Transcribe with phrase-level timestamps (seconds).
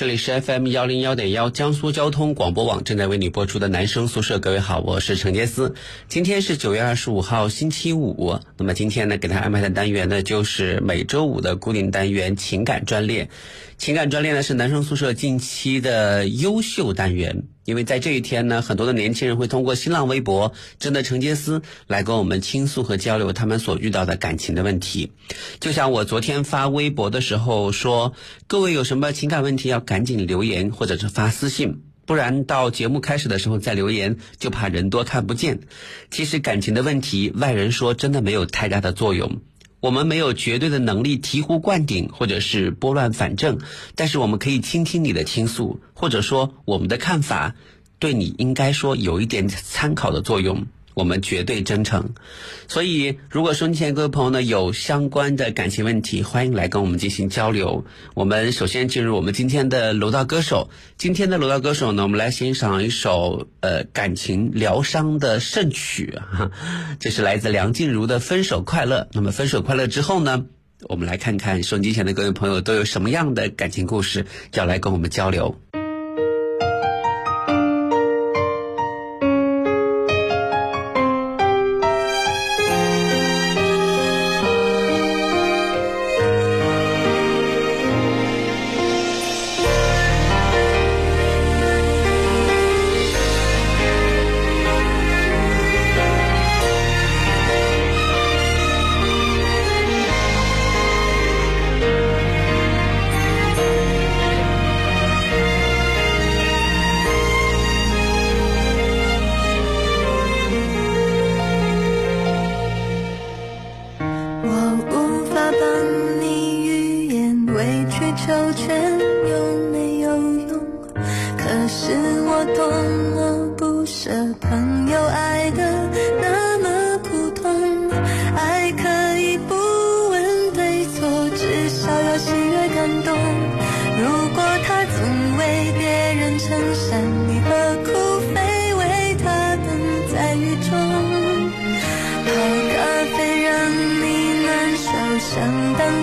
[0.00, 5.74] 这里是 FM 幺零幺点幺江苏交通广播网正在为你播出的男生宿舍，各位好，我是陈杰思。
[6.08, 13.28] 今天是九月二十五号星期五，那么今天呢，给大家安排的单元呢，就是每周五的固定单元情感专列。
[13.76, 25.12] 情感专列呢是男生宿舍近期的优秀单元，因为在这一天呢，很多的年轻人会通过新浪微博“真的陈杰斯”来跟我们倾诉和交流他们所遇到的感情的问题。
[25.60, 28.12] 就像我昨天发微博的时候说，
[28.48, 35.60] 各位有什么情感问题要赶紧留言或者是发私信，不然到节目开始的时候再留言，就怕人多看不见。
[36.10, 39.40] 其实感情的问题，外人说真的没有太大的作用。
[39.80, 43.58] 我们没有绝对的能力醍醐灌顶，或者是拨乱反正，
[43.94, 47.54] 但是我们可以倾听你的倾诉，或者说我们的看法，
[47.98, 50.66] 对你应该说有一点参考的作用。
[50.94, 52.10] 我们绝对真诚，
[52.68, 57.84] 所以如果说前各位朋友呢有相关的感情问题，欢迎来跟我们进行交流。
[58.14, 60.68] 我们首先进入我们今天的楼道歌手，
[60.98, 66.50] 今天的楼道歌手呢，我们来欣赏一首呃感情疗伤的圣曲哈，
[66.98, 69.02] 这是来自梁静茹的《分手快乐》。
[69.12, 70.44] 那么分手快乐之后呢，
[70.88, 75.56] 我们来看看收音机前的各位朋友都有什么样的感情故事要来跟我们交流。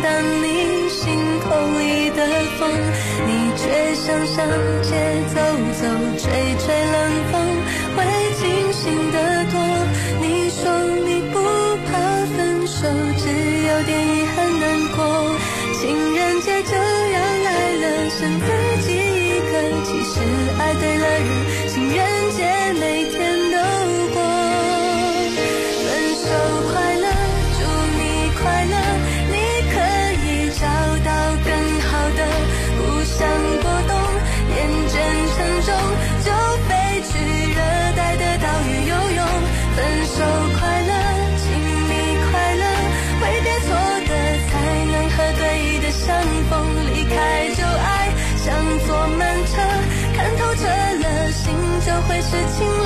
[0.01, 1.49] 当你心口
[1.79, 2.21] 里的
[2.57, 2.69] 风
[3.27, 4.47] 你却想上
[4.81, 4.95] 街
[5.33, 5.39] 走
[5.79, 5.87] 走
[6.17, 6.95] 吹吹冷
[7.31, 7.35] 风。
[7.95, 8.03] 会
[8.39, 9.17] 清醒得
[9.51, 9.55] 多
[10.21, 10.61] 你说
[11.05, 11.39] 你不
[11.87, 12.87] 怕分手
[13.17, 13.27] 只
[13.67, 14.65] 有点遗憾难
[14.95, 15.35] 过。
[15.79, 16.86] 情人节就
[52.29, 52.76] 是情。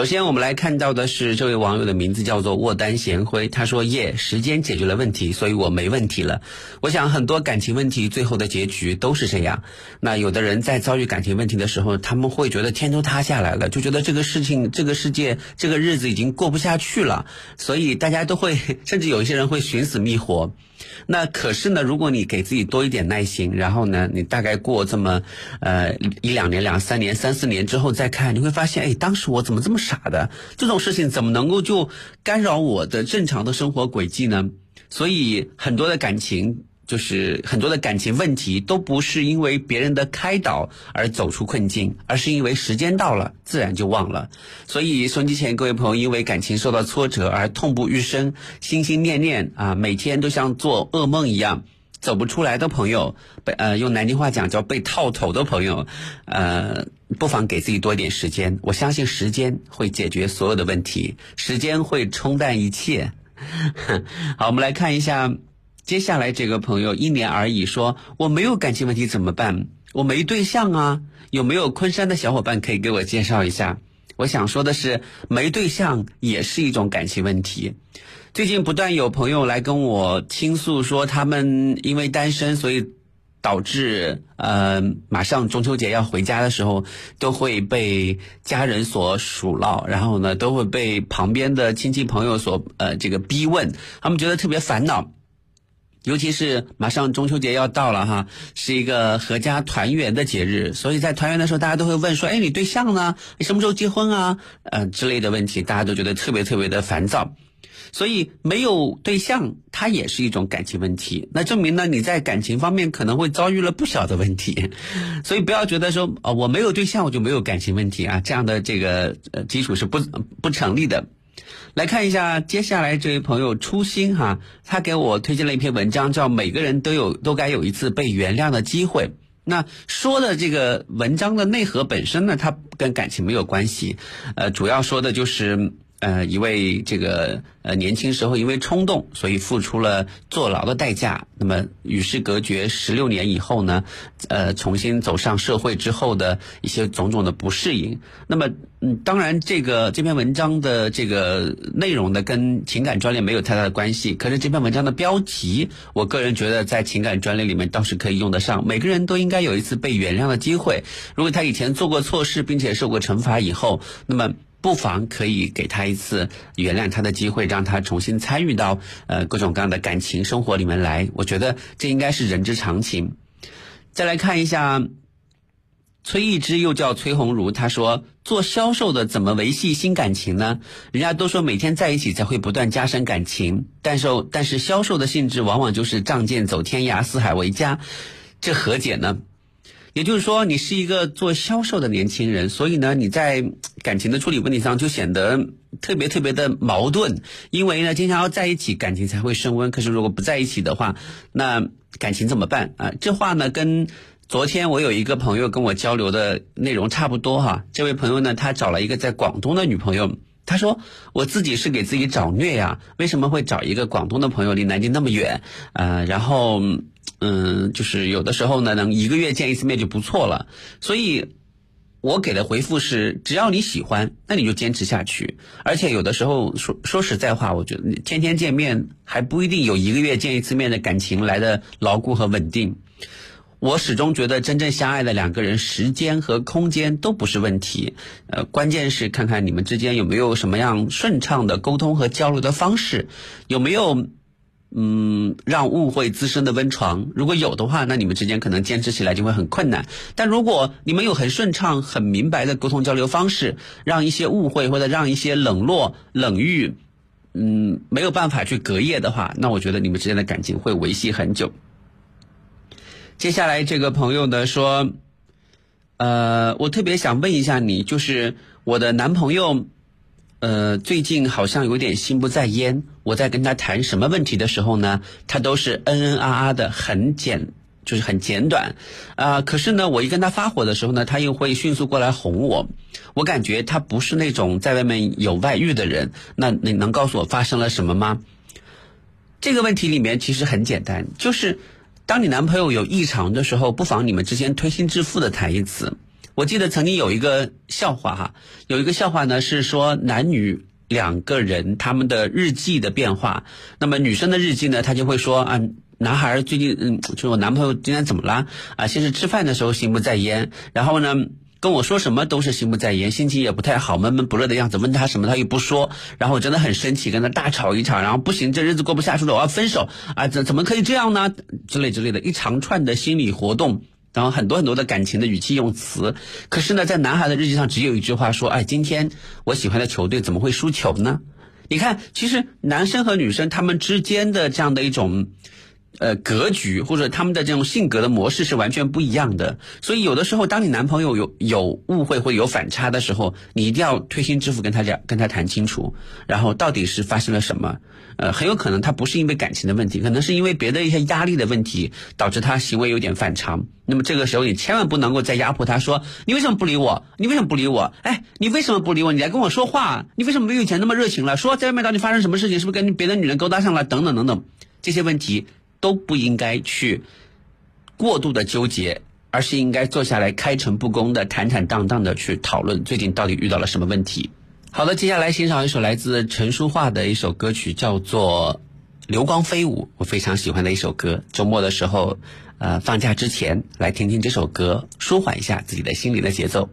[0.00, 3.48] 首先，我们来看到的是这位网友的名字叫做沃丹贤辉。
[3.48, 6.40] 他说：“耶，时间解决了问题，所以我没问题了。
[6.80, 9.62] 我想很多感情问题最后的结局都是这样。
[10.00, 17.26] 那有的人在遭遇感情问题的时候，他们会觉得天都塌下来了，就觉得这个事情、这个世界、这个日子已经过不下去了。
[17.58, 18.56] 所以大家都会，
[18.86, 20.54] 甚至有一些人会寻死觅活。
[21.06, 25.20] 那可是呢，如果你给自己多一点耐心，然后呢，你大概过这么
[25.60, 31.90] 呃一两年、两三年、三四年之后再看，你会发现，哎，当时我怎么这么傻？”傻的这种事情怎么能够就
[32.22, 34.48] 干扰我的正常的生活轨迹呢？
[34.88, 44.28] 所以很多的感情，就是很多的感情问题，都不是因为别人的开导而走出困境，而是因为时间到了，自然就忘了。
[44.66, 51.62] 所以收机前各位朋友，因为感情受到挫折而痛不欲生、心心念念啊，每天都像做噩梦一样。
[52.00, 53.14] 走不出来的朋友，
[53.44, 55.86] 被呃用南京话讲叫被套头的朋友，
[56.24, 56.86] 呃，
[57.20, 58.58] 不妨给自己多一点时间。
[58.62, 63.12] 我相信时间会解决所有的问题，时间会冲淡一切。
[64.38, 65.34] 好，我们来看一下
[65.90, 69.66] 接下来这个朋友一年而已，说我没有感情问题怎么办？
[69.92, 71.00] 我没对象啊，
[71.30, 73.78] 有没有昆山的小伙伴可以给我介绍一下？
[74.14, 77.74] 我想说的是，没对象也是一种感情问题。
[78.32, 82.90] 最近不断有朋友来跟我倾诉说，他们因为单身，所以
[83.42, 86.84] 导致呃马上中秋节要回家的时候，
[87.18, 95.10] 都会被家人所数落，然后呢都会被旁边的亲戚朋友所呃这个逼问，他们觉得特别烦恼。
[96.04, 103.16] 尤其是马上中秋节要到了哈，是一个阖家团圆的节日，所以在团圆的时候，大家都会问说：“哎，你对象呢？
[103.38, 107.34] 你什么时候结婚啊？”呃之类的问题，大家都觉得特别特别的烦躁。
[107.92, 111.28] 所以没有对象，它也是一种感情问题。
[111.32, 114.70] 那证明呢，你在感情方面可能会遭遇了不小的问题。
[115.24, 119.98] 所以不要觉得说啊，我没有对象我就没有感情问题啊，这样的这个呃基础是不
[120.40, 121.08] 不成立的。
[121.74, 129.04] 来看一下接下来这位朋友初心哈，他给我推荐了一篇文章，叫《每个人都有都该有一次被原谅的机会》。
[129.44, 133.96] 那说的这个文章的内核本身呢，它跟感情没有关系，
[134.36, 135.72] 呃，主要说的就是。
[136.00, 141.26] 呃，一位这个呃年轻时候因为冲动，所以付出了坐牢的代价。
[141.36, 143.84] 那么与世隔绝十六年以后呢，
[144.28, 148.00] 呃，重新走上社会之后的一些种种的不适应。
[148.26, 148.48] 那么，
[148.80, 154.14] 嗯，当然这个这篇文章的这个内容呢，跟情感专列没有太大的关系。
[154.14, 158.66] 可是这篇文章的标题，我个人觉得在情感专列里面倒是可以用得上。
[158.66, 160.82] 每个人都应该有一次被原谅的机会。
[161.14, 164.32] 如果他以前做过错事，并且受过惩罚以后，那么。
[164.60, 171.08] 不妨可以给他一次原谅他的机会，让他重新参与到呃各种各样的感情生活里面来。
[171.14, 173.16] 我觉得这应该是人之常情。
[173.92, 174.82] 再来看一下，
[176.04, 180.60] 崔一之又叫崔红茹，他说做销售的怎么维系新感情呢？
[180.92, 187.80] 人家都说每天在一起才会不断加深感情，但是但是销售的性质往往就是仗剑走天涯，四海为家，
[188.40, 189.18] 这何解呢？
[189.92, 193.44] 也就是说，你是一个做销售的年轻人，所以呢，你在
[193.82, 195.48] 感情的处理问题上就显得
[195.80, 197.22] 特别特别的矛盾。
[197.50, 199.70] 因为呢，经常要在一起，感情才会升温。
[199.70, 200.96] 可是如果不在一起的话，
[201.32, 201.68] 那
[201.98, 202.92] 感情怎么办啊？
[203.00, 203.88] 这话呢，跟
[204.28, 207.64] 昨天我有一个朋友跟我交流的内容差不多哈。
[207.72, 210.16] 这位朋友呢，他找了一个在广东的女朋友。
[210.46, 210.80] 他说
[211.14, 215.42] ：“我自己是给自己找虐呀，为什么会找一个广东的朋友，离南京那么远？
[215.74, 216.60] 呃，然后，
[217.20, 220.46] 嗯，就是有的时候呢，能一个月见一次面就不错了。
[220.80, 221.34] 所以，
[222.00, 225.36] 我给的回复是：只要你喜欢，那你就坚持下去。
[225.64, 232.76] 而且有的时候说说实在话，我觉得天天见面还不一定有一个月见一次面的感情来的牢固和稳定。”
[233.60, 237.92] 我始终觉得，真正相爱的两个人，时间和空间都不是问题，
[238.26, 243.08] 呃，关键是看看你们之间有没有什么样顺畅的沟通和交流的方式，
[243.48, 244.06] 有没有，
[244.72, 247.08] 嗯，让误会滋生的温床。
[247.14, 249.86] 如果有的话，那你们之间可能坚持起来就会很困难。
[250.14, 256.74] 但如果你们有很顺畅、很明白的沟通交流方式，让一些误会或者让一些冷落、冷遇，
[257.34, 261.52] 嗯，没有办法去隔夜的话，那我觉得你们之间的感情会维系很久。
[263.18, 264.92] 接下来这个朋友呢说，
[265.96, 269.66] 呃，我特别想问一下你，就是我的男朋友，
[270.40, 272.82] 呃，最近好像有点心不在焉。
[273.02, 277.48] 我在跟他谈什么问题的时候呢，他都是嗯嗯啊啊的，很简，
[277.84, 278.74] 就是很简短。
[279.16, 282.68] 啊，可是呢，我一跟他发火的时候呢，他又会迅速过来哄我。
[283.14, 286.10] 我感觉他不是那种在外面有外遇的人。
[286.36, 288.20] 那你能告诉我发生了什么吗？
[289.40, 291.58] 这个问题里面其实很简单，就是。
[292.06, 295.96] 当你男朋友有异常的时候，不妨你们之间推心置腹的谈一次。
[296.40, 298.34] 我记得曾经有一个笑话哈，
[298.66, 303.44] 有一个笑话呢是说男女两个人他们的日记的变化。
[303.78, 305.60] 那么女生的日记呢，她就会说啊，
[305.98, 308.86] 男孩最近嗯，就是我男朋友今天怎么了啊？
[308.86, 311.14] 先是吃饭的时候心不在焉，然后呢。
[311.62, 314.78] 跟我说什么都是心不在焉，心情也不太好，闷闷不乐的样子。
[314.78, 318.00] 问他什么他又不说，然后我真的很生气，跟他大吵一场。
[318.00, 320.26] 然后不行，这日子过不下去了，我要分手啊！
[320.26, 321.34] 怎怎么可以这样呢？
[321.68, 323.82] 之类之类的一长串的心理活动，
[324.12, 326.14] 然后很多很多的感情的语气用词。
[326.48, 329.10] 可是呢，在男孩的日记上只有一句话说：“哎，今天
[329.44, 331.20] 我喜欢的球队怎么会输球呢？”
[331.68, 335.28] 你看，其实男生和女生他们之间的这样的一种。
[335.98, 345.94] 呃，格局或者他们的这种性格的模式是完全不一样的，所以有的时候，当你男朋友有有误会或者有反差的时候，你一定要推心置腹跟他讲，跟他谈清楚，
[346.26, 347.76] 然后到底是发生了什么？
[348.16, 353.66] 呃，很有可能他不是因为感情的问题，可能是因为别的一些压力的问题导致他行为有点反常。
[353.86, 357.04] 那么这个时候，你千万不能够再压迫他说，你为什么不理我？
[357.16, 357.92] 你为什么不理我？
[358.02, 359.12] 哎，你为什么不理我？
[359.12, 361.36] 你来跟我说话，你为什么没有以前那么热情了？
[361.36, 362.60] 说在外面到底发生什么事情？
[362.60, 363.84] 是不是跟别的女人勾搭上了？
[363.84, 364.44] 等等等等，
[364.82, 365.46] 这些问题。
[365.80, 367.02] 都不应该去
[367.96, 374.30] 过度的纠结，而是应该坐下来开诚布公的、坦坦荡荡的去讨论最近到底遇到了什么问题。
[374.70, 378.60] 好的，接下来欣赏一首来自陈淑桦的一首歌曲，叫做
[379.10, 381.24] 《流光飞舞》，我非常喜欢的一首歌。
[381.32, 382.18] 周末的时候，
[382.58, 386.68] 呃，放假之前来听听这首歌，舒缓一下自己的心灵的节奏。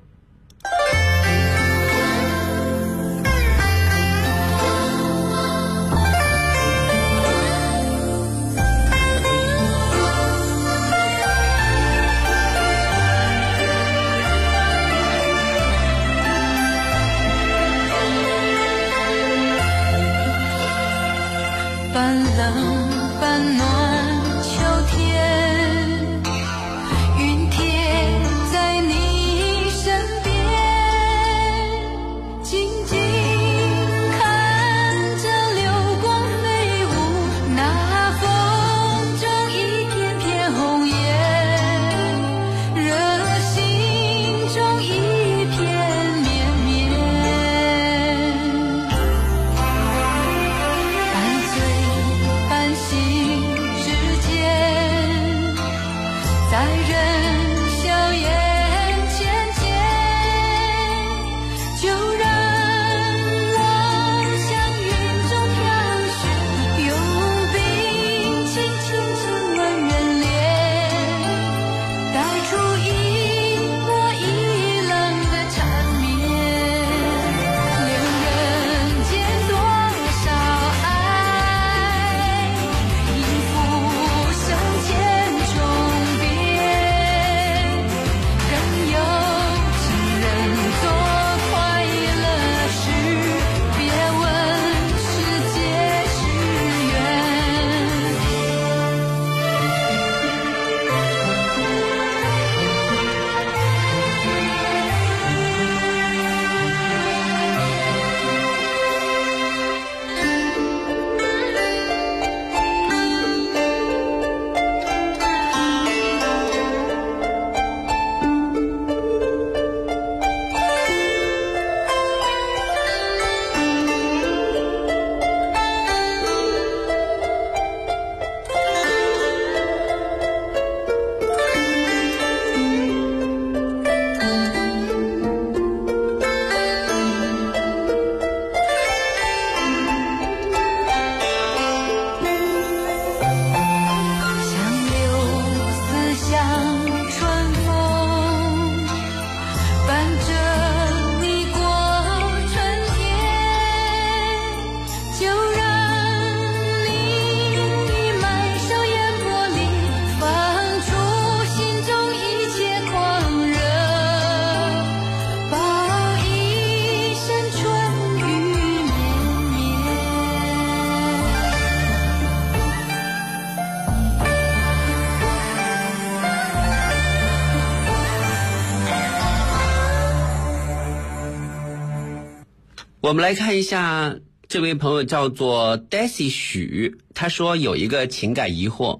[183.07, 184.17] 我们来看一下，
[184.49, 188.99] 这位朋友叫做 Daisy 许，他说有一个情感疑惑，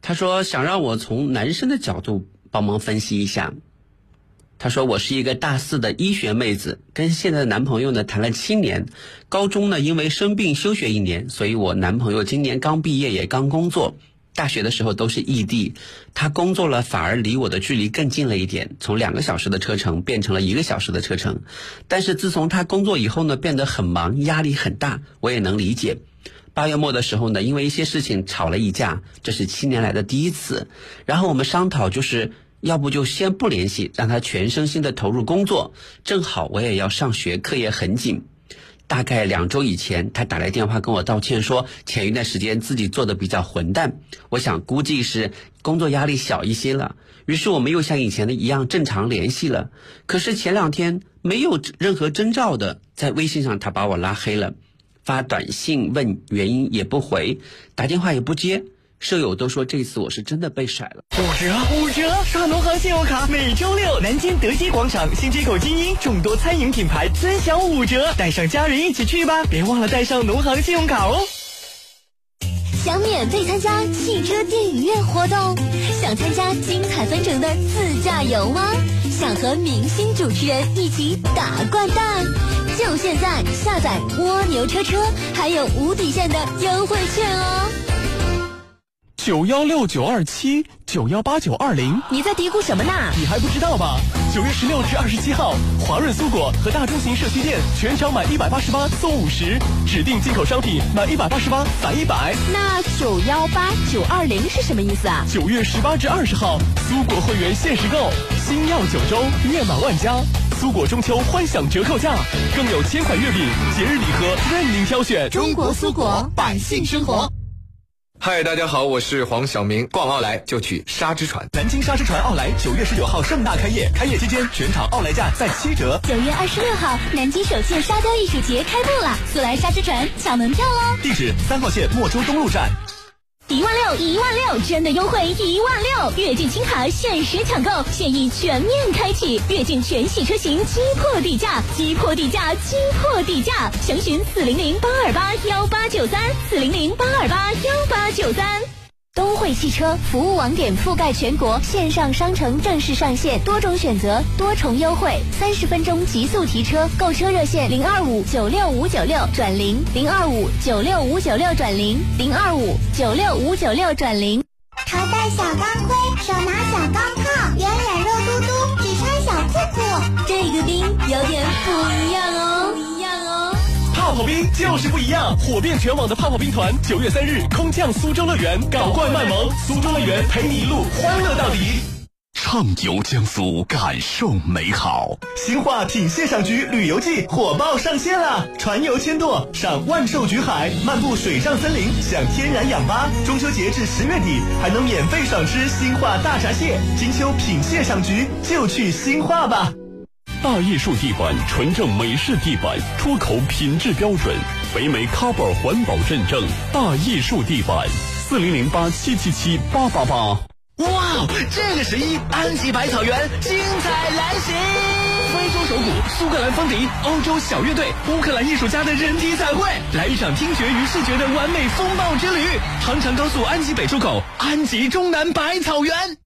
[0.00, 3.52] 他说想让我从男生的角度帮忙分析一下。
[4.56, 8.86] 他说我是一个大四的医学妹子，跟现在的男朋友呢谈了七年，
[9.28, 13.98] 高中呢因为生病休学一年，所以我男朋友今年刚毕业也刚工作。
[14.36, 15.74] 大学的时候都是异地，
[16.14, 21.40] 他工作了反而离我的距离更近了一点，从两个小时的车程变成了一个小时的车程。
[21.88, 25.98] 但是自从他工作以后呢，变得很忙，压力很大，我也能理解。
[26.52, 30.68] 八月末的时候呢，因为一些事情吵了一架，这是七年来的第一次。
[31.06, 35.72] 然后我们商讨，就是要不就先不联系，让他全身心的投入工作。
[36.04, 38.24] 正好我也要上学，课业很紧。
[38.86, 44.00] 大概两周以前，他打来电话跟我道歉，说前一段时间自己做的比较混蛋。
[44.28, 46.96] 我想估计是工作压力小一些了。
[47.26, 49.70] 于是我们又像以前的一样正常联系了。
[50.06, 54.54] 可是前两天没有任何征兆的，在微信上他把我拉黑了，
[55.02, 57.40] 发短信问原因也不回，
[57.74, 58.64] 打电话也不接。
[58.98, 62.10] 舍友都说这次我是真的被甩了，五折五折！
[62.24, 69.44] 刷农行信用卡，每周六南京德基广场新街口精英众多餐饮品牌尊享五折，带上家人一起去吧！
[69.44, 71.20] 别忘了带上农行信用卡哦。
[72.84, 75.56] 想免费参加汽车电影院活动，
[76.00, 78.72] 想参加精彩纷呈的自驾游吗？
[79.10, 82.24] 想和明星主持人一起打掼蛋？
[82.78, 85.02] 就现在下载蜗牛车车，
[85.34, 87.68] 还有无底线的优惠券哦！
[89.26, 92.92] 九幺六九二七九幺八九二零，你在嘀咕什么呢？
[93.18, 93.98] 你还不知道吧？
[94.32, 102.36] 九月十六至二十七号，华润苏果和大中型社区店全场满一百八十八送五十，指定进口商品满一百八十八返一百。
[102.52, 105.26] 那九幺八九二零是什么意思啊？
[105.28, 108.08] 九月十八至二十号，苏果会员限时购，
[108.38, 110.14] 星耀九州月满万家，
[110.60, 112.14] 苏果中秋欢享折扣价，
[112.54, 113.40] 更有千款月饼、
[113.76, 115.28] 节日礼盒任您挑选。
[115.30, 117.28] 中国苏果，百姓生活。
[118.18, 119.86] 嗨，大家好，我是黄晓明。
[119.88, 126.00] 逛奥莱就去沙之船，南京沙之船奥莱九月十九号盛大开业，开业期间全场奥莱价在七折。
[126.02, 130.96] 九月二十六号，南京首届沙雕艺术节开幕了，速来沙之船抢门票喽！
[131.02, 132.70] 地址：三号线莫州东路站。
[133.48, 136.12] 一万六，一万六，真的优惠一万六！
[136.16, 143.70] 跃进轻卡限时抢购，现已全面开启，跃进全系车型击破底价，击破底价，击破底价！
[143.80, 148.75] 详询四零零八二八幺八九三，四零零八二八幺八九三。
[149.16, 164.44] 东汇汽车服务网点覆盖全国，线上商城正式上线，多种选择，多重优惠，三十分钟极速提车，购车热线零二五九六五九六转零零二五九六五九六转零零二五九六五九六转零。
[164.86, 169.80] 头戴小钢盔，手拿小钢炮，圆脸肉嘟嘟，只穿小裤裤，
[170.28, 172.05] 这个兵有点不
[174.58, 181.58] 就是不一样，火遍全网的泡泡兵团，九月三日空降苏州乐园，搞怪卖萌，苏州乐园陪你一路欢乐到底。
[182.32, 185.10] 畅游江苏，感受美好。
[185.36, 193.10] 新化品蟹赏菊旅游季火爆上线啦，船游千舵，赏万寿菊海，漫步水上森林，享天然氧吧。
[193.26, 196.80] 中秋节至十月底，还能免费赏吃新化大闸蟹。
[196.96, 199.70] 金秋品蟹赏菊，就去新化吧。
[200.46, 204.32] 大艺术地板，纯正美式地板，出口品质标准，
[204.72, 206.40] 北美 Carbon 环保认证。
[206.72, 207.88] 大艺术地板，
[208.28, 210.14] 四零零八七七七八八八。
[210.76, 214.52] 哇，这个十一，安吉百草园精彩来袭！
[215.34, 222.46] 非洲手鼓、苏格兰风笛、欧洲小乐队、乌克兰艺术家的人体彩绘，来一场听觉与视觉的完美风暴之旅。
[222.84, 226.16] 长城高速安吉北出口，安吉中南百草园。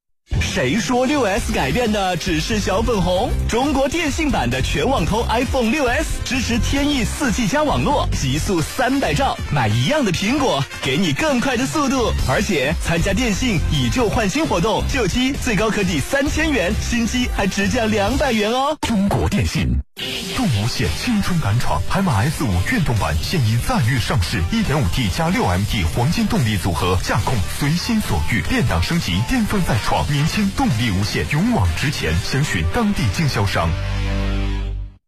[0.41, 3.31] 谁说六 S 改变的只是小粉红？
[3.49, 18.77] 中国电信版的全网通 iPhone 六 S 支持天翼四 G 加网络，极速三百兆，买一样的苹果，给你更快的速度，而且参加电信以旧换新活动，旧机最高可抵三千元，新机还直降两百元哦。
[18.81, 19.69] 中国电信。
[20.37, 32.15] 动无限青春敢闯，海马 S 五运动版现已赞誉上市，1.5T 加 6MT 黄金动力组合，驾控随心所欲，电档升级，巅峰再创，年轻动力无限，勇往直前。
[32.25, 33.69] 详询当地经销商。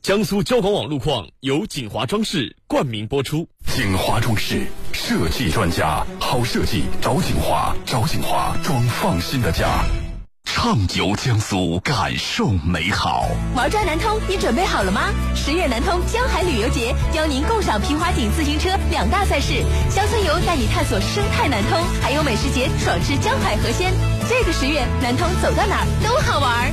[0.03, 3.49] 江苏交广网路况由锦华装饰冠名播出。
[3.67, 9.85] 锦华装饰设计专家，好设计找锦华，找锦华装放心的家。
[10.55, 13.27] 畅游江苏，感受美好。
[13.57, 15.09] 玩转南通，你准备好了吗？
[15.35, 23.93] 十月南通江海旅游节邀您共赏平滑艇、自行车两大赛事，乡村游带你探索生态南通，还有美食节爽吃江海河鲜。
[24.29, 26.71] 这个十月，南通走到哪儿都好玩。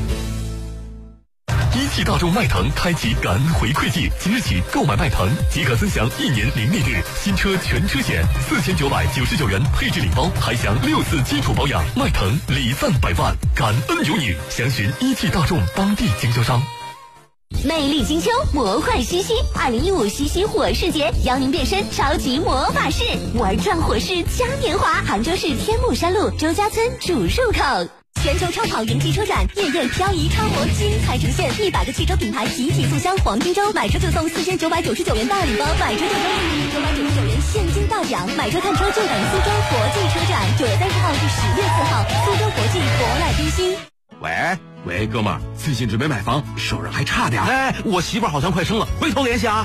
[2.00, 11.84] 一汽大众迈腾开启感恩回馈季，即日起购买迈腾即可尊享一年零利率新车全车险，四千九百九十九元配置礼包，还享六次基础保养。
[11.98, 14.34] 迈腾礼赞百万，感恩有你！
[14.50, 16.64] 详询一汽大众当地经销商。
[17.66, 23.04] 魅力金秋，魔幻西溪，二零一五西溪火世节邀您变身超级魔法师，
[23.36, 25.02] 玩转火势嘉年华。
[25.04, 27.99] 杭州市天目山路周家村主入口。
[28.22, 43.78] 全球超跑云汽车展，夜宴漂移超模精彩呈现，一百个汽车品牌集体促销黄金周，买车就送四千九百九十九元大礼包，买车就送一千九百九十九元现金大奖，买车看车就等苏州国际车展，九月三十号至十月四号，苏州国际博览中心。
[44.19, 44.30] 喂
[44.86, 47.44] 喂，哥们儿，最近准备买房，手上还差点。
[47.44, 49.63] 哎，我媳妇儿好像快生了，回头联系啊。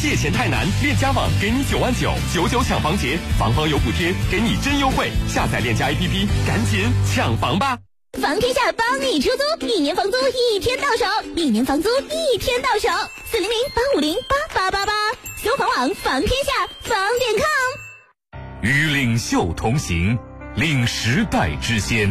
[0.00, 5.10] 借钱太难，链家网给你九万九，九九抢房节，房房有补贴，给你真优惠。
[5.28, 7.76] 下载链家 APP，赶紧抢房吧！
[8.22, 12.88] 房天下帮你出租，一年房租一天到手，一年房租一天到手。
[13.30, 14.92] 四零零八五零八八八八，
[15.42, 18.62] 搜房网房天下房点 com。
[18.62, 20.18] 与领袖同行，
[20.58, 22.10] 领时代之先。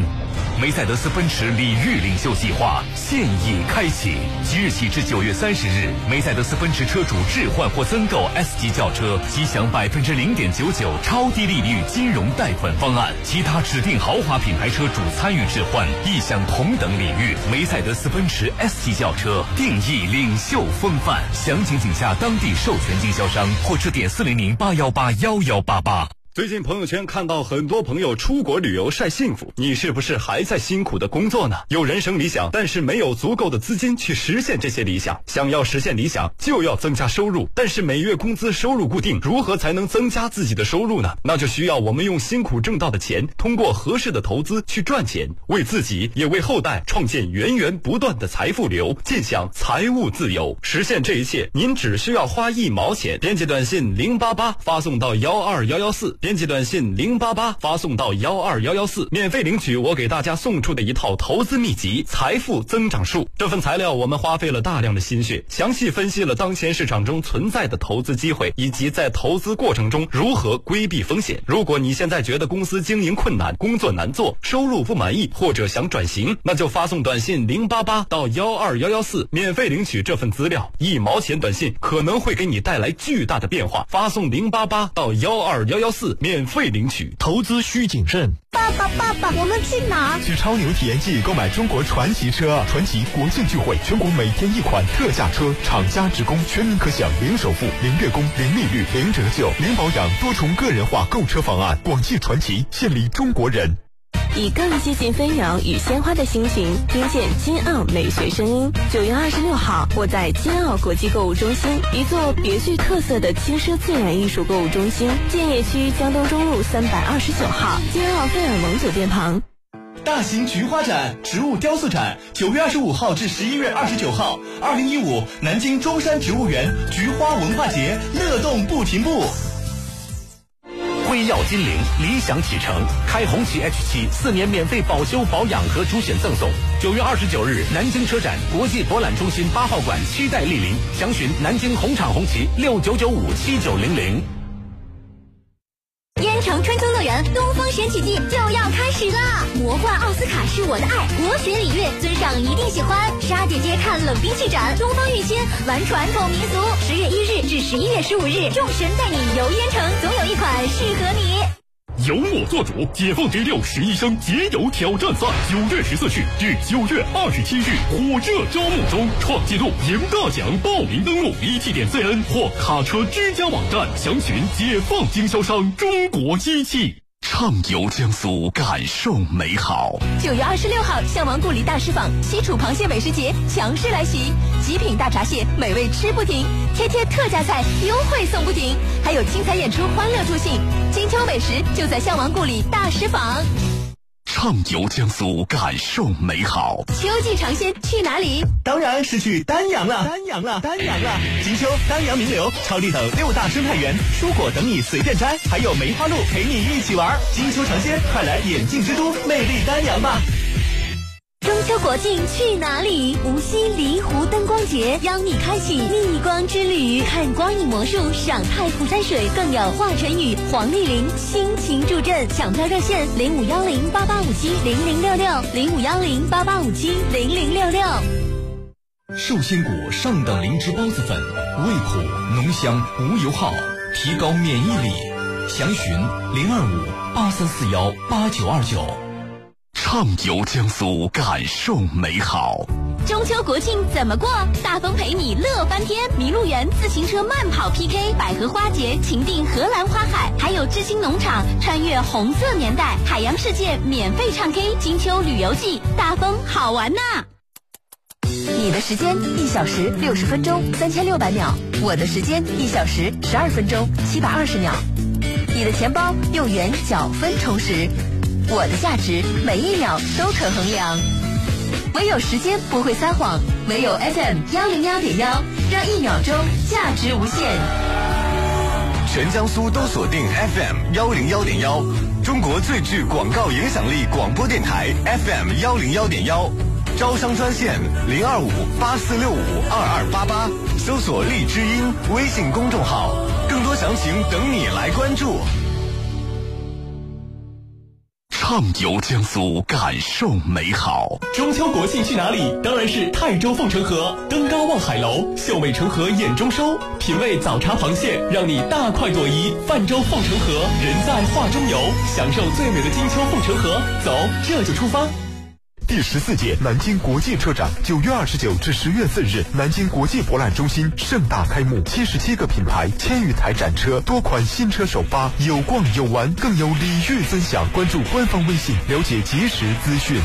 [0.60, 17.36] 梅赛德斯奔驰礼遇领袖计划现已开启，即日起至九月三十日，梅赛德斯奔驰车主置换或增购 S 级轿车，即享百分之零点九九超低利率金融贷款方案；其他指定豪华品牌车主参与置换，亦享同等礼遇。
[17.52, 26.17] 梅赛德斯奔驰 S 级轿车定义领袖风范，详情请下当地授权经销商或致电四零零八幺八幺幺八八。
[26.38, 31.56] 最近朋友圈看到很多朋友出国旅游晒幸福，你是不是还在辛苦的工作呢？
[31.70, 35.20] 有人生理想，但是没有足够的资金去实现这些理想。
[35.26, 41.10] 想要实现理想，就要增加收入，但是每月工资收入固定，如何才能增加自己的收入呢？
[41.24, 50.56] 那就需要我们用辛苦挣到的钱，通过合适的投资去赚钱，为自己也为后代创建源源不断的财富流，尽享财务自由。
[50.62, 56.16] 实现这一切，您只需要花一毛钱，编辑短信零八八发送到幺二幺幺四。
[56.28, 63.22] 编辑短信零八八发送到幺二幺幺四，免费领取我给大家送出的一套投资秘籍《财富增长术》。
[63.38, 71.42] 这份材料我们花费了大量的心血，详细分析了当前市场中存在的投资机会，以及在投资过程中如何规避风险。
[71.46, 80.70] 如果你现在觉得公司经营困难、工作难做、收入不满意，或者想转型，那就发送短信零八八到幺二幺幺四，免费领取这份资料。
[80.78, 83.86] 一毛钱短信可能会给你带来巨大的变化。
[83.88, 86.17] 发送零八八到幺二幺幺四。
[86.20, 88.34] 免费领取，投资需谨慎。
[88.52, 90.22] 爸爸，爸爸，我们去哪儿？
[90.24, 92.64] 去超牛体验季购买中国传奇车。
[92.70, 101.78] 传奇国庆聚会，全国每天一款特价车，厂家直供，全民可享零首付、零月供、零利率、零折旧、零保养，多重个人化购车方案。
[101.84, 103.87] 广汽传奇，献礼中国人。
[104.36, 108.72] 以更接近飞鸟与鲜花的心情，听见金奥美学声音。
[108.92, 119.42] 九月二十六号，我在金奥国际购物中心，一座别具特色的轻奢自然艺术购物中心，建邺区江东中路三百二十九号金奥菲尔蒙酒店旁。
[120.04, 129.26] 大型菊花展、植物雕塑展，九月二十五号至十一月二十九号，二零一五南京中山植物园菊花文化节，乐动不停步。
[131.18, 132.76] 辉耀金陵理想启程，
[133.08, 136.48] 开红旗 H 七四年免费保修保养和主险赠送。
[136.80, 140.76] 九月二十九日，南京车展国际博览中心八号馆，期待莅临。
[140.94, 144.37] 详询南京红厂红旗六九九五七九零零。
[146.48, 149.46] 城春秋乐园东方神曲季就要开始啦！
[149.56, 153.12] 魔幻奥斯卡是我的爱，国学礼乐尊上一定喜欢。
[153.20, 156.56] 莎姐姐看冷兵器展，东方御亲玩传统民俗。
[156.88, 161.57] 十月一日至十一月十五日，众神带你游燕城，总有一款适合你。
[162.06, 177.07] 由我做主，解放 G 六十一升节油挑战赛，九月十四日至九月二十七日火热招募中，创纪录赢大奖，报名登录 et 点 cn 或卡车之家网站，详询解放经销商中国机器。
[177.40, 179.96] 畅游江苏，感受美好。
[180.20, 184.34] 九月二十六号，项王故里大师坊西楚螃蟹美食节强势来袭，
[184.66, 190.60] 极品大闸蟹，美味吃不停，天天特价菜，优惠送不停，还有精彩演出，欢乐助兴。
[190.92, 193.22] 金秋美食就在项王故里大师坊。
[194.40, 196.84] 畅游江苏，感受美好。
[197.02, 198.46] 秋季尝鲜去哪里？
[198.64, 201.20] 当然是去丹阳了，丹阳了，丹阳了！
[201.44, 207.18] 金秋丹阳名流，超丽等六大生态园，蔬果等你随便摘，还有梅花鹿陪你一起玩。
[207.34, 210.22] 金秋尝鲜，快来眼镜之都魅力丹阳吧！
[211.48, 213.18] 中秋国庆去哪里？
[213.24, 222.28] 无锡离湖灯光节邀你开启逆光之旅，看光影魔术，赏太湖山水，更有华晨宇、黄丽玲倾情助阵。
[222.28, 227.82] 抢票热线零五幺零八八五七零零六六零五幺零八八五七零零六六。
[229.16, 232.02] 寿仙谷上等灵芝孢子粉，味苦
[232.36, 233.54] 浓香无油耗，
[233.96, 234.92] 提高免疫力。
[235.48, 235.94] 详询
[236.36, 238.86] 零二五八三四幺八九二九。
[239.90, 242.58] 畅游江苏，感受美好。
[243.06, 244.30] 中秋国庆怎么过？
[244.62, 245.98] 大风陪你乐翻天！
[246.20, 257.24] 麋鹿园自行车慢跑 PK，百合花节情定荷兰花海，还有知心农场穿越红色年代，海洋世界免费唱 K，金秋旅游季，大风好玩呐！
[258.28, 264.74] 你的时间一小时六十分钟三千六百秒，我的时间一小时十二分钟七百二十秒。
[265.56, 267.90] 你的钱包用元角分充实，
[268.50, 270.98] 我的价值每一秒都可衡量。
[271.94, 276.34] 唯有时间不会撒谎，唯有 FM 幺零幺点幺，让一秒钟
[276.70, 277.42] 价值无限。
[279.12, 281.84] 全江苏都锁定 FM 幺零幺点幺，
[282.24, 286.50] 中国最具广告影响力广播电台 FM 幺零幺点幺。
[286.98, 289.38] 招商专线零二五八四六五
[289.70, 293.14] 二二八八，搜索荔枝音微信公众号，
[293.50, 295.42] 更多详情等你来关注。
[298.50, 301.20] 畅游江苏，感受美好。
[301.34, 302.50] 中秋国庆去哪里？
[302.64, 309.54] 当然是泰州凤城河，登高望海楼，秀美成河眼中收，品味早茶螃蟹，让你大快朵颐。
[309.68, 311.78] 泛舟凤城河，人在画中游，
[312.16, 313.82] 享受最美的金秋凤城河。
[314.06, 314.16] 走，
[314.48, 315.06] 这就出发。
[315.88, 321.82] 第十四届南京国际车展，九月二十九至十月四日，南京国际博览中心盛大开幕。
[321.86, 327.66] 七十七个品牌，千余台展车，多款新车首发，有逛有玩，更有礼遇分享。
[327.72, 330.22] 关注官方微信，了解及时资讯。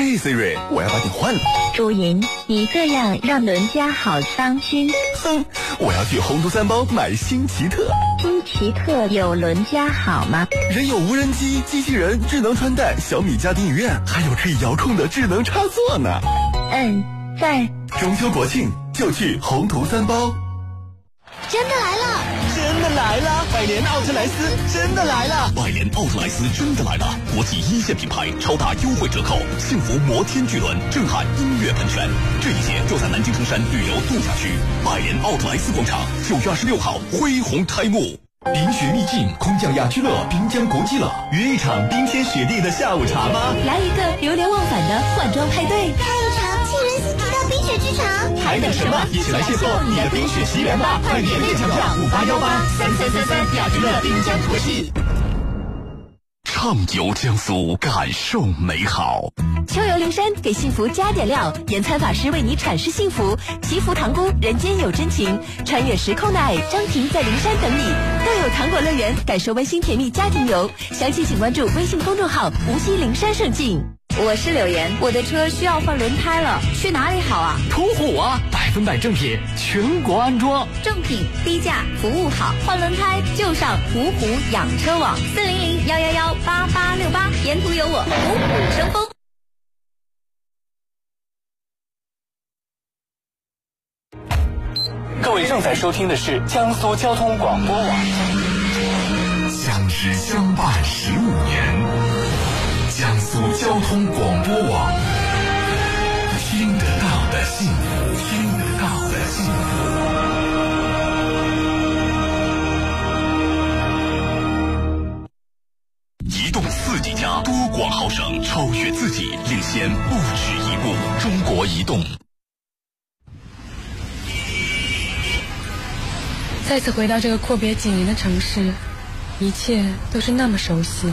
[0.00, 1.40] 嘿，Siri，我要把你换了。
[1.74, 4.88] 朱莹，你这样让伦家好伤心。
[5.24, 5.44] 哼，
[5.80, 7.90] 我要去宏图三包买新奇特。
[8.22, 10.46] 新奇特有伦家好吗？
[10.72, 16.20] 人有无人机、机器人、智能穿戴、小米家庭影院，还有可以遥控的智能插座呢。
[16.70, 17.02] 嗯，
[17.40, 17.68] 在。
[17.98, 20.32] 中秋国庆就去宏图三包。
[21.48, 22.07] 真的来了！
[23.58, 25.50] 百联奥特莱斯真的来了！
[25.52, 27.18] 百联奥特莱斯真的来了！
[27.34, 32.08] 国际一线品牌超大优惠折扣，幸福摩天巨轮震撼音乐喷泉，
[32.40, 34.52] 这一切就在南京城山旅游度假区
[34.84, 38.16] 百联奥特莱斯广场，九月二十六号恢宏开幕。
[38.44, 43.52] 冰雪秘境空降雅居乐滨江国际了，约一场冰天雪地的下午茶吧！
[43.66, 45.90] 来一个流连忘返的换装派对，
[48.44, 49.06] 还等什么？
[49.12, 51.00] 一起来邂逅你的冰雪奇缘吧！
[51.04, 54.92] 快点列抢票五八幺八三三三三雅居乐滨江国际。
[56.44, 59.32] 畅游江苏，感受美好。
[59.68, 61.52] 秋游灵山，给幸福加点料。
[61.68, 63.38] 严参法师为你阐释幸福。
[63.62, 65.38] 祈福塘沽，人间有真情。
[65.64, 67.82] 穿越时空的爱，张婷在灵山等你。
[68.24, 70.68] 更有糖果乐园，感受温馨甜蜜家庭游。
[70.90, 73.80] 详情请关注微信公众号“无锡灵山胜境”。
[74.20, 77.56] 我是柳岩，我的车需要换轮胎了，去哪里好啊？
[77.70, 89.08] 途虎啊，百分百正品，全国安装，正品低价，服务好，换轮胎就上途虎养车网，四零零幺幺幺八八六八，沿途有我，虎虎生风。
[95.22, 97.96] 各位正在收听的是江苏交通广播网，
[99.52, 101.67] 相知相伴十五年。
[103.60, 104.92] 交通广播网，
[106.38, 107.80] 听得到的幸福，
[108.28, 109.50] 听得到的幸福。
[116.24, 120.94] 移动四 G 加，多广豪省，超越自己，领先不止一步。
[121.20, 122.04] 中国移动。
[126.68, 128.72] 再次回到这个阔别几年的城市，
[129.40, 131.12] 一切都是那么熟悉。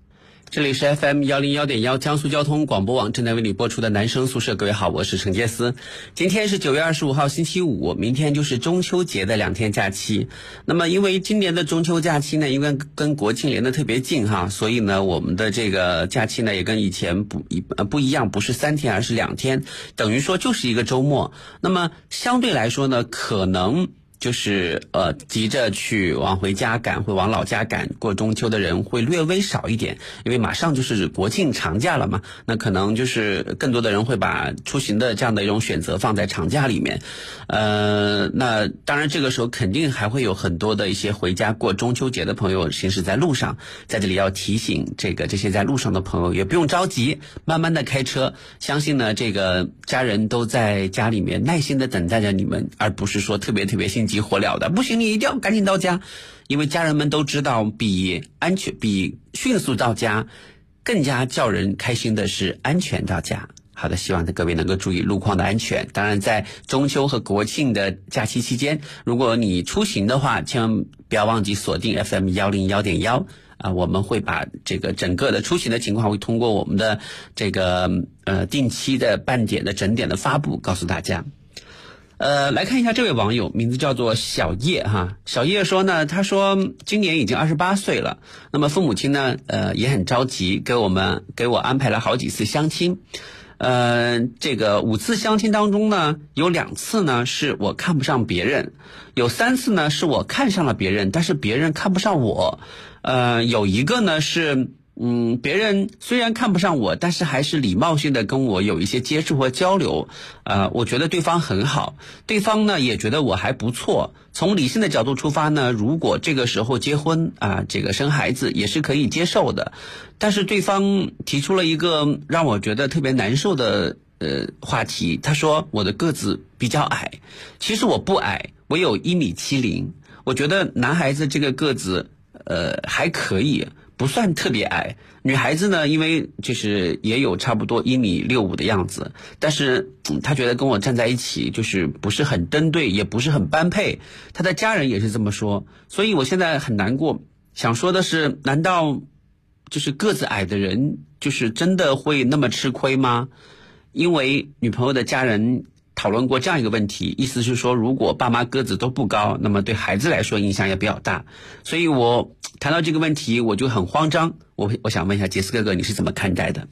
[0.51, 5.75] 这里是 FM 幺零幺点幺江苏交通广播网正在为你播出的男生宿舍，各位好，我是陈杰思。
[6.13, 10.27] 今天是九月二十五号星期五，明天就是中秋节的两天假期。
[10.65, 19.63] 那么因为今年的中秋假期呢，因为跟国庆连的特别近哈，所以呢我们的这个假期呢也跟以前不一不一样，不是三天而是两天，
[19.95, 21.31] 等于说就是一个周末。
[21.61, 23.87] 那么相对来说呢，可能。
[24.21, 37.01] 就是呃急着去往回家赶，会往老家赶过中秋的人会略微少一点，因为马上就是国庆长假了嘛，那可能就是更多的人会把出行的这样的一种选择放在长假里面，
[37.47, 43.57] 呃，那当然这个时候肯定还会有很多的一些回家过中秋节的朋友行驶在路上，
[43.87, 56.01] 在这里要提醒这个这些在路上的朋友也不用着急，慢慢的开车，相信呢这个家人都在家里面耐心的等待着你们，而不是说特别特别心急火燎的，不行，你一定要赶紧到家，
[56.47, 60.27] 因为家人们都知道，比安全、比迅速到家，
[60.83, 63.47] 更加叫人开心的是安全到家。
[63.73, 65.87] 好的，希望各位能够注意路况的安全。
[65.93, 73.25] 当然，在中秋和国庆的假期期间，如果你出行的话，千万不要忘记锁定 FM 幺零幺点幺
[73.57, 76.99] 啊，我们会把这个整个的出行的情况会通过我们的
[77.35, 77.89] 这个
[78.25, 81.25] 呃定期的半点的整点的发布告诉大家。
[82.21, 85.17] 呃，来看一下这位网友，名字叫做小叶哈。
[85.25, 86.55] 小叶说呢，他说
[86.85, 88.19] 今年已经二十八岁了，
[88.51, 92.99] 那么父母亲呢，呃也很着急，给我们给我安排了好几次相亲。
[93.57, 98.73] 呃，这个五次相亲当中呢，有两次呢是我看不上别人，
[99.15, 102.59] 有三次呢是我看上了别人，但是别人看不上我。
[103.01, 104.69] 呃，有一个呢是。
[104.93, 110.09] 嗯，别人虽然看不上我，但是还是礼貌性的跟我有一些接触和交流，
[110.43, 111.95] 呃，我觉得对方很好，
[112.27, 114.13] 对方呢也觉得我还不错。
[114.33, 119.71] 从理性的角度出发呢，如果这个时候结婚啊，这个生孩子也是可以接受的。
[120.19, 127.11] 但是对方提出了一个让我觉得特别难受的呃话题，他说我的个子比较矮，
[127.59, 129.93] 其实我不矮，我有一米七零，
[130.25, 132.11] 我觉得男孩子这个个子
[132.45, 133.67] 呃还可以。
[134.01, 139.91] 不算特别矮，女孩子呢，因为就是也有差不多一米六五的样子，但是
[140.23, 143.99] 她觉得跟我站在一起就是不是很登对，也不是很般配，
[144.33, 147.21] 她的家人也是这么说，所以我现在很难过。
[147.53, 148.99] 想说的是，难道
[149.69, 153.29] 就是个子矮的人就是真的会那么吃亏吗？
[153.91, 155.65] 因为女朋友的家人。
[155.93, 161.25] 讨论过这样一个问题，意思是说，如果爸妈个子都不高，那么对孩子来说影响也比较大。
[161.63, 164.33] 所以我谈到这个问题，我就很慌张。
[164.55, 166.67] 我我想问一下杰斯哥哥，你是怎么看待的？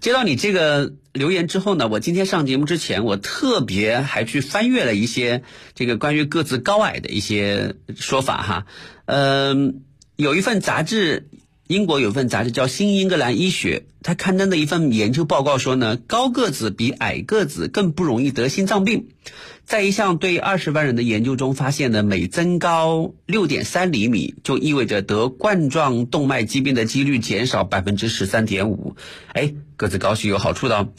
[0.00, 5.42] 接到你这个留言之后呢，我今天上节目之前，我特别还去翻阅了一些
[5.74, 8.66] 这个关于个子高矮的一些说法哈。
[9.06, 9.82] 嗯，
[10.16, 11.28] 有一份杂志。
[11.74, 19.08] 英国有份杂志叫《新英格兰医学》，他刊登的一份研究报告说呢，高个子比矮个子更不容易得心脏病。
[19.64, 28.94] 在一项对二十万人的研究中发现呢，每增高六点三厘米，就意味着得冠状动脉疾病的几率减少百分之十三点五。
[29.32, 30.90] 哎，个子高是有好处的。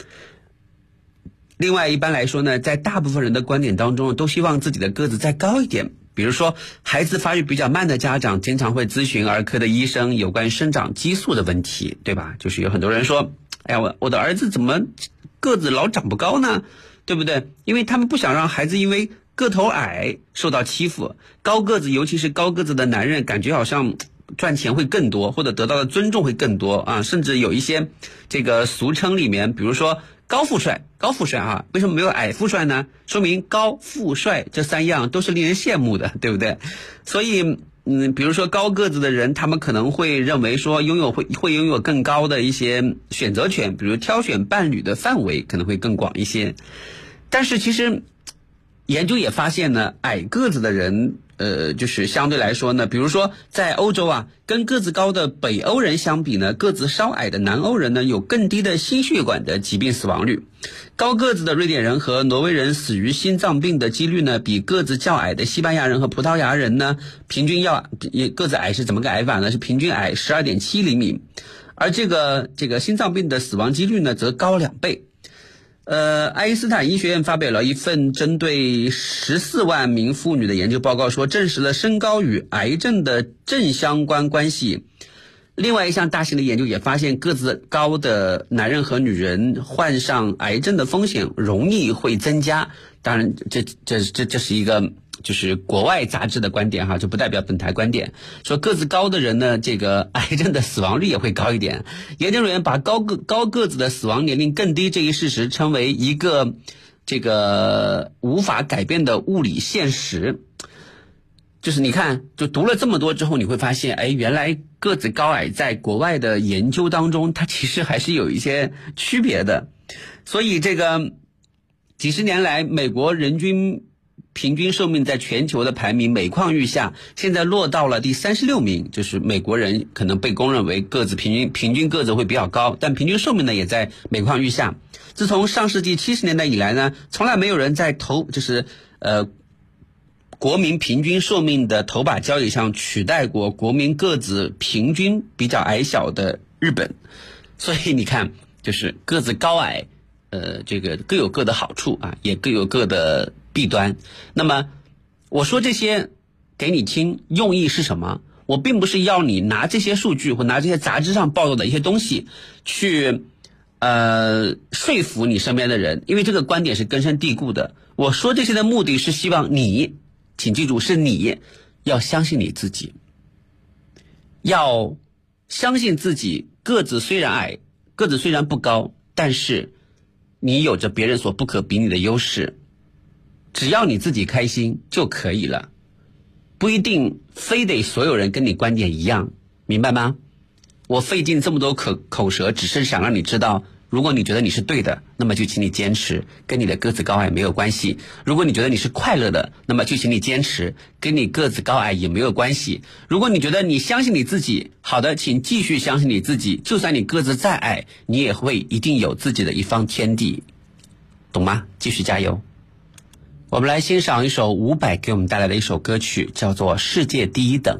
[1.56, 5.92] 另外，一般来说呢，在大部分人的观点当中，都希望自己的个子再高一点。
[6.16, 12.34] 比如说，孩子发育比较慢的家长经常会咨询儿科的医生有关生长激素的问题，对吧？
[12.38, 13.32] 就是有很多人说
[13.64, 14.80] ：“哎呀，我我的儿子怎么
[15.40, 16.62] 个子老长不高呢？
[17.04, 21.16] 对不对？”因为他们不想让孩子因为个头矮受到欺负。
[21.42, 23.94] 高个子，尤其是高个子的男人，感觉好像
[24.38, 27.02] 赚钱会更多，或者得到的尊重会更多啊。
[27.02, 27.90] 甚至有一些
[28.30, 29.98] 这个俗称里面，比如说。
[30.28, 31.64] 高富帅，高富帅啊！
[31.72, 32.86] 为什么没有矮富帅呢？
[33.06, 36.58] 说明高富帅这三样都是令人羡慕的，对不对？
[37.04, 46.54] 所以，嗯，比如说高个子的人，他们可能会认为说，拥有会会拥有更高的一些选择权，比如挑选伴侣的范围可能会更广一些。
[47.30, 48.02] 但是，其实
[48.86, 51.16] 研究也发现呢，矮个子的人。
[51.38, 60.46] 呃，就是相对来说呢，比如说在欧洲啊，跟个子高的北欧人相比呢，个子稍矮的南欧人呢，有更低的心血管的疾病死亡率。
[60.96, 66.96] 高个子的瑞典人和挪威人死于心脏病的几率呢，比个子较矮的西班牙人和葡萄牙人呢，
[67.28, 69.50] 平均要也个子矮是怎么个矮法呢？
[69.50, 71.20] 是平均矮十二点七厘米，
[71.74, 75.05] 而这个这个心脏病的死亡几率呢，则高两倍。
[75.86, 84.84] 呃，爱因斯坦医学院发表了一份针对十四万名妇女的研究报告，说证实了身高与癌症的正相关关系。
[85.54, 92.70] 另外一项大型的研究也发现，个子高的男人和女人患上癌症的风险容易会增加。
[93.00, 94.92] 当然，这这这这是一个。
[95.22, 98.12] 就是国外杂志的观点哈，就不代表本台观点。
[98.44, 101.84] 说个子高的人呢，这个 癌症的死亡率也会高一点。
[102.18, 106.54] 研究人员把高个高个子的死亡年龄更低这一事实称为一个
[107.06, 110.42] 这个无法改变的物理现实。
[111.62, 119.68] 就是你看，就读了这么多之后，你会发现，哎，原来个子高矮在国外的研究当中，它其实还是有一些区别的。
[120.24, 121.12] 所以这个
[121.98, 123.86] 几十年来，美国人均。
[124.36, 128.90] 平均寿命在全球的排名每况愈下，现在落到了第三十六名。
[128.92, 134.74] 就是美国人可能被公认为个子平均平均个子会比较高，但平均寿命呢也在每况愈下。
[135.14, 138.66] 自从上世纪七十年代以来呢，从来没有人在头就是
[138.98, 139.28] 呃。
[140.38, 146.92] 国民平均寿命的头把交椅上取代过国民个子平均比较矮小的日本，
[147.56, 148.32] 所以你看，
[148.62, 149.86] 就是个子高矮，
[150.28, 153.96] 呃，这个各有各的好处啊，也各有各的弊端。
[154.34, 154.68] 那么
[155.30, 156.10] 我说这些
[156.58, 158.20] 给你听，用意是什么？
[158.44, 162.26] 我并不是要你拿这些数据或拿这些杂志上报道的一些东西
[162.66, 163.22] 去
[163.78, 167.74] 呃说服你身边的人，因为这个观点是根深蒂固的。
[167.96, 169.96] 我说这些的目的是希望你。
[170.38, 171.38] 请记住，是你
[171.82, 172.92] 要相信你自己，
[174.42, 174.94] 要
[175.48, 176.48] 相信自己。
[176.62, 177.58] 个子虽然矮，
[177.94, 179.72] 个子虽然不高，但是
[180.40, 182.58] 你有着别人所不可比拟的优势。
[183.56, 185.70] 只要你自己开心就可以了，
[186.58, 189.30] 不一定非得所有人跟你观点一样，
[189.64, 190.16] 明白吗？
[190.88, 193.64] 我费尽这么多口口舌，只是想让你知道。
[193.88, 197.96] 如果你觉得你是对的，那么就请你坚持，跟你的个子高矮没有关系。
[198.26, 202.82] 如果你觉得你是快乐的，那么就请你坚持，跟你个子高矮也没有关系。
[203.08, 206.60] 如果你觉得你相信你自己，好的，请继续相信你自己。
[206.62, 210.42] 就算你个子再矮，你也会一定有自己的一方天地，
[211.32, 211.64] 懂吗？
[211.78, 212.42] 继续加油。
[213.48, 217.78] 我们来欣赏一首伍佰给我们带来的一首歌曲，叫做《世界第一等》。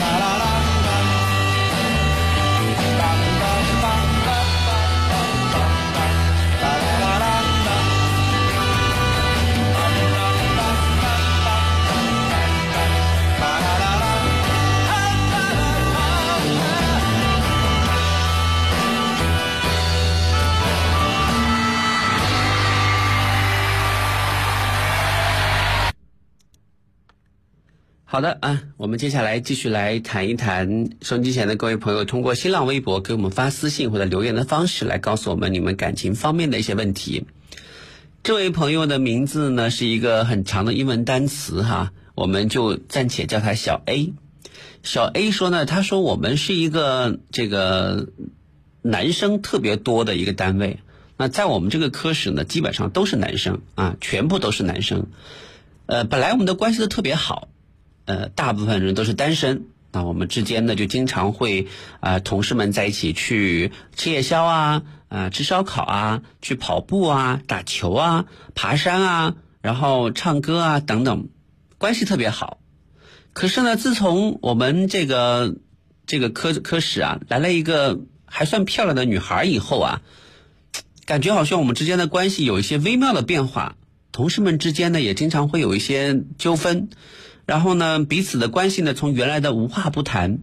[0.00, 0.27] 来了。
[28.18, 37.26] 好的啊，我们接下来继续来谈一谈收音机前的各位朋友，通过新浪微博给我们发私信或者留言的方式来告诉我们你们感情方面的一些问题。
[38.24, 44.12] 这位朋友的名字呢是一个很长的英文单词哈，我们就暂且叫他小 A。
[44.82, 48.08] 小 A 说呢，他说我们是一个这个
[48.82, 50.80] 男生特别多的一个单位，
[51.16, 55.06] 那在我们这个科室呢，基本上都是男生啊，全部都是男生。
[55.86, 57.46] 呃，本来我们的关系都特别好，
[58.08, 61.66] 呃，大部分人都是单身，那我们之间呢就经常会
[62.00, 71.28] 啊，同事们在一起去吃夜宵啊，啊，吃烧烤啊，去跑步啊，打球啊，爬山啊，然后唱歌啊等等，
[71.76, 72.60] 关系特别好。
[73.34, 75.56] 可是呢，自从我们这个
[76.06, 80.00] 这个科科室啊来了一个还算漂亮的女孩以后啊，
[81.04, 83.76] 感觉好像我们之间的关系有一些微妙的变化。
[84.12, 86.88] 同事们之间呢也经常会有一些纠纷，
[87.48, 90.38] 然后呢彼此的关系呢从原来的无话不谈，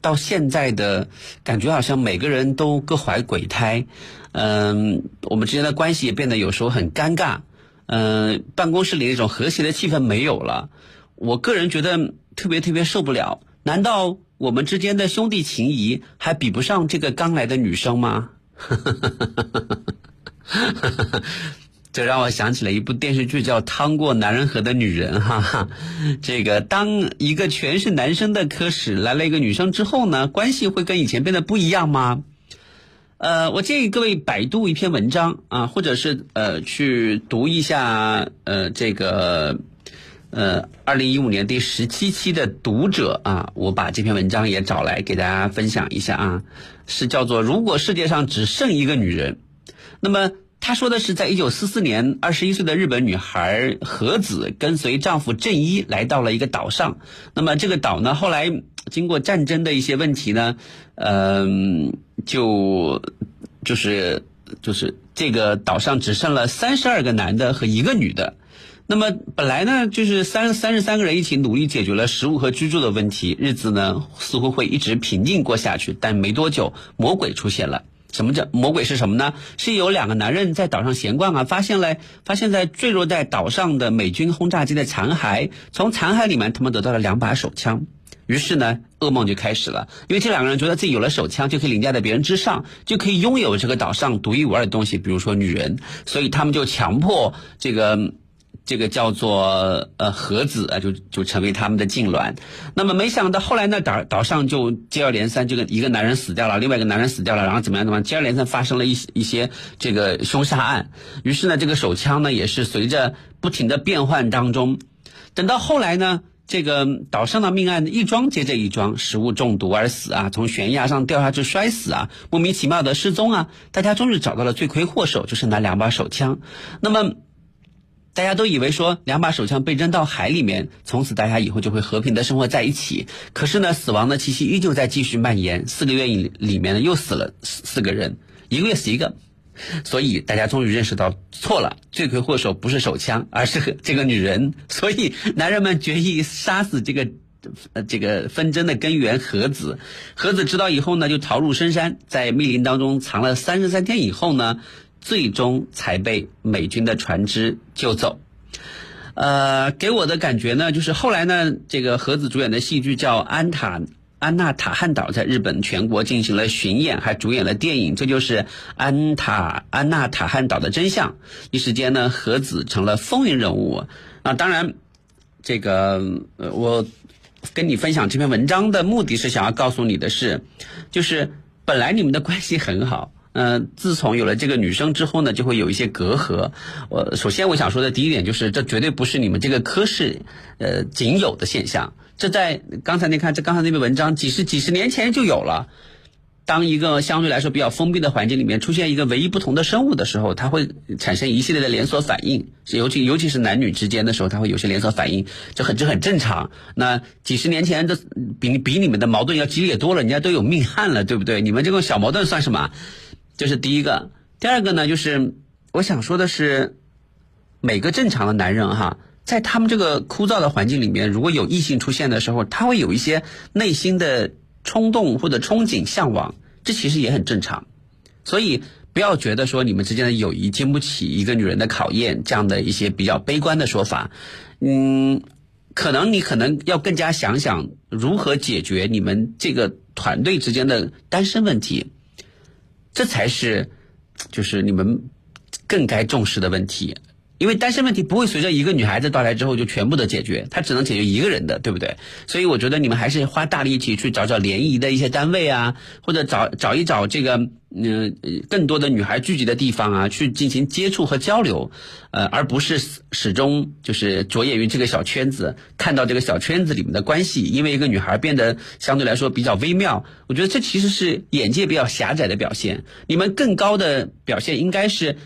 [0.00, 1.08] 到现在的
[1.44, 3.86] 感觉好像每个人都各怀鬼胎，
[4.32, 7.40] 嗯，我们之间的关系也变得有时候很尴尬，
[7.86, 10.70] 嗯，办公室里那种和谐的气氛没有了，
[11.14, 12.14] 我个人觉得。
[12.36, 18.28] 特别特别受不了，难道我们之间的兄弟情谊还比不上这个刚来的女生吗？
[21.96, 25.68] 这让我想起了一部电视剧，叫《趟过男人河的女人》哈哈。
[26.20, 32.22] 这个当一个全是男生的科室来了一个女生之后呢，关系会跟以前变得不一样吗？
[33.16, 39.58] 呃，我建议各位百度一篇文章啊，或者是呃去读一下呃这个。
[40.30, 46.42] 呃，二零一五年第十七期的读者啊，我把这篇文章也找来给大家分享一下啊，
[46.86, 49.38] 是叫做“如果世界上只剩一个女人”。
[50.00, 50.32] 那么
[50.66, 56.98] 他说的是，在一九四四年，二十一岁的日本女孩和子跟随丈夫正一来到了一个岛上。
[57.34, 58.50] 那么这个岛呢，后来
[58.90, 60.56] 经过战争的一些问题呢，
[60.96, 61.92] 嗯，
[62.26, 63.00] 就
[63.64, 64.24] 就是
[64.60, 68.34] 就是这个岛上只剩了三十二个男的和一个女的。
[68.88, 75.96] 那么本来呢，就是三三十三个人一起努力解决了食物和居住的问题，日子呢似乎会一直平静过下去。
[76.00, 77.84] 但没多久，魔鬼出现了。
[78.16, 79.34] 什么叫魔鬼是什么呢？
[79.58, 87.82] 是有两个男人在岛上闲逛啊，发现了发现，在坠落在岛上的美军轰炸机的残骸，从残骸里面他们得到了两把手枪。
[88.24, 89.88] 于是呢，噩梦就开始了。
[90.08, 95.78] 因为这两个人觉得自己有了手枪，就可以凌驾在别人之上，就可以拥有这个岛上独一无二的东西，比如说女人。
[96.06, 98.14] 所以他们就强迫这个。
[98.66, 102.34] 这个叫做呃盒子啊，就就成为他们的痉挛。
[102.74, 110.90] 那么没想到后来呢，岛岛上就接二连三，这个一个男人死掉了，另外一个男人死掉了，然后怎么样怎么样，接二连三发生了一些一些这个凶杀案。
[111.22, 114.80] 于是呢，这个手枪呢也是随着不停的变换当中。
[115.34, 126.40] 等到后来呢，这个岛上的命案一桩接着一桩，食物中毒而死啊，从悬崖上掉下去摔死啊，莫名其妙的失踪啊，大家终于找到了罪魁祸首，就是那两把手枪。
[126.80, 127.14] 那么。
[128.16, 133.06] 大家都以为说两把手枪被扔到海里面，从此大家以后就会和平的生活在一起。
[133.34, 135.68] 可是呢，死亡的气息依旧在继续蔓延。
[135.68, 138.16] 四个月里里面呢，又死了四四个人，
[138.48, 139.16] 一个月死一个。
[139.84, 144.54] 所以大家终于认识到错了，罪魁祸首不是手枪，而是这个女人。
[144.70, 147.08] 所以男人们决意杀死这个
[147.74, 149.78] 呃这个纷争的根源和子。
[150.14, 154.62] 和子知道以后呢，就逃入深山，在密林当中藏了三十三天以后呢。
[155.06, 158.18] 最终才被美军的船只救走。
[159.14, 163.80] 呃，给我的感觉呢，就是后来呢，这个盒子主演的戏剧叫《安塔
[164.18, 167.94] 安娜塔汉岛》，在日本全国进行了巡演，还主演了电影。
[167.94, 171.14] 这就是安塔安娜塔汉岛的真相。
[171.52, 173.84] 一时间呢，盒子成了风云人物。
[174.24, 174.74] 那当然，
[175.40, 176.84] 这个我
[177.54, 180.42] 跟你分享这篇文章的目的是想要告诉你的是，
[180.90, 181.30] 就是
[181.64, 183.12] 本来你们的关系很好。
[183.38, 186.52] 嗯，自从有了这个女生之后呢，就会有一些隔阂。
[186.88, 190.22] 我首先我想说的第一点就是，这绝对不是你们这个科室
[190.56, 191.92] 呃仅有的现象。
[192.16, 195.68] 这在刚才你看，这刚才那篇文章，几十几十年前就有了。
[196.46, 202.46] 当一个相对来说比较封闭的环境里面出现一个唯一不同的生物的时候，它会产生一系列的连锁反应。
[202.70, 206.52] 尤其尤其是男女之间的时候，它会有些连锁反应，这很这很正常。
[206.74, 207.98] 那几十年前这
[208.40, 211.42] 比比你们的矛盾要激烈多了，人家都有命案了，对不对？
[211.42, 212.70] 你们这个小矛盾算什么？
[213.36, 214.10] 这是第一个，
[214.40, 215.34] 第二个呢，就是
[215.72, 216.76] 我想说的是，
[217.60, 223.22] 每个正常的男人哈，在他们这个枯燥的环境里面，如果有异性出现的时候，他会有一些
[223.52, 224.32] 内心的
[224.64, 226.34] 冲动或者憧憬、向往，
[226.64, 227.66] 这其实也很正常。
[228.24, 228.62] 所以
[228.92, 234.10] 不要觉得说你们之间的友谊经不起一个女人的考验，这样的一些比较悲观的说法，
[234.60, 235.22] 嗯。
[235.74, 241.92] 可能你可能要更加想想如何解决你们这个团队之间的单身问题，
[242.96, 243.68] 这才是
[244.32, 244.98] 就是你们
[245.66, 246.96] 更该重视的问题。
[247.38, 251.96] 因为单身问题不会随着一个女孩子到来之后就全部的解决，它只能解决一个人的，对不对？
[252.26, 258.16] 所以我觉得你们还是花大力气去找找联谊的一些单位啊，或者找找一找这个嗯
[258.48, 261.70] 更多的女孩聚集的地方啊，去进行接触和交流，
[262.10, 262.80] 呃，而不是
[263.12, 272.84] 始终就是着眼于这个小圈子，看到这个小圈子里面的关系，因为一个女孩变得相对来说比较微妙，我觉得这其实是眼界比较狭窄的表现。
[273.06, 275.16] 你们更高的表现应该是。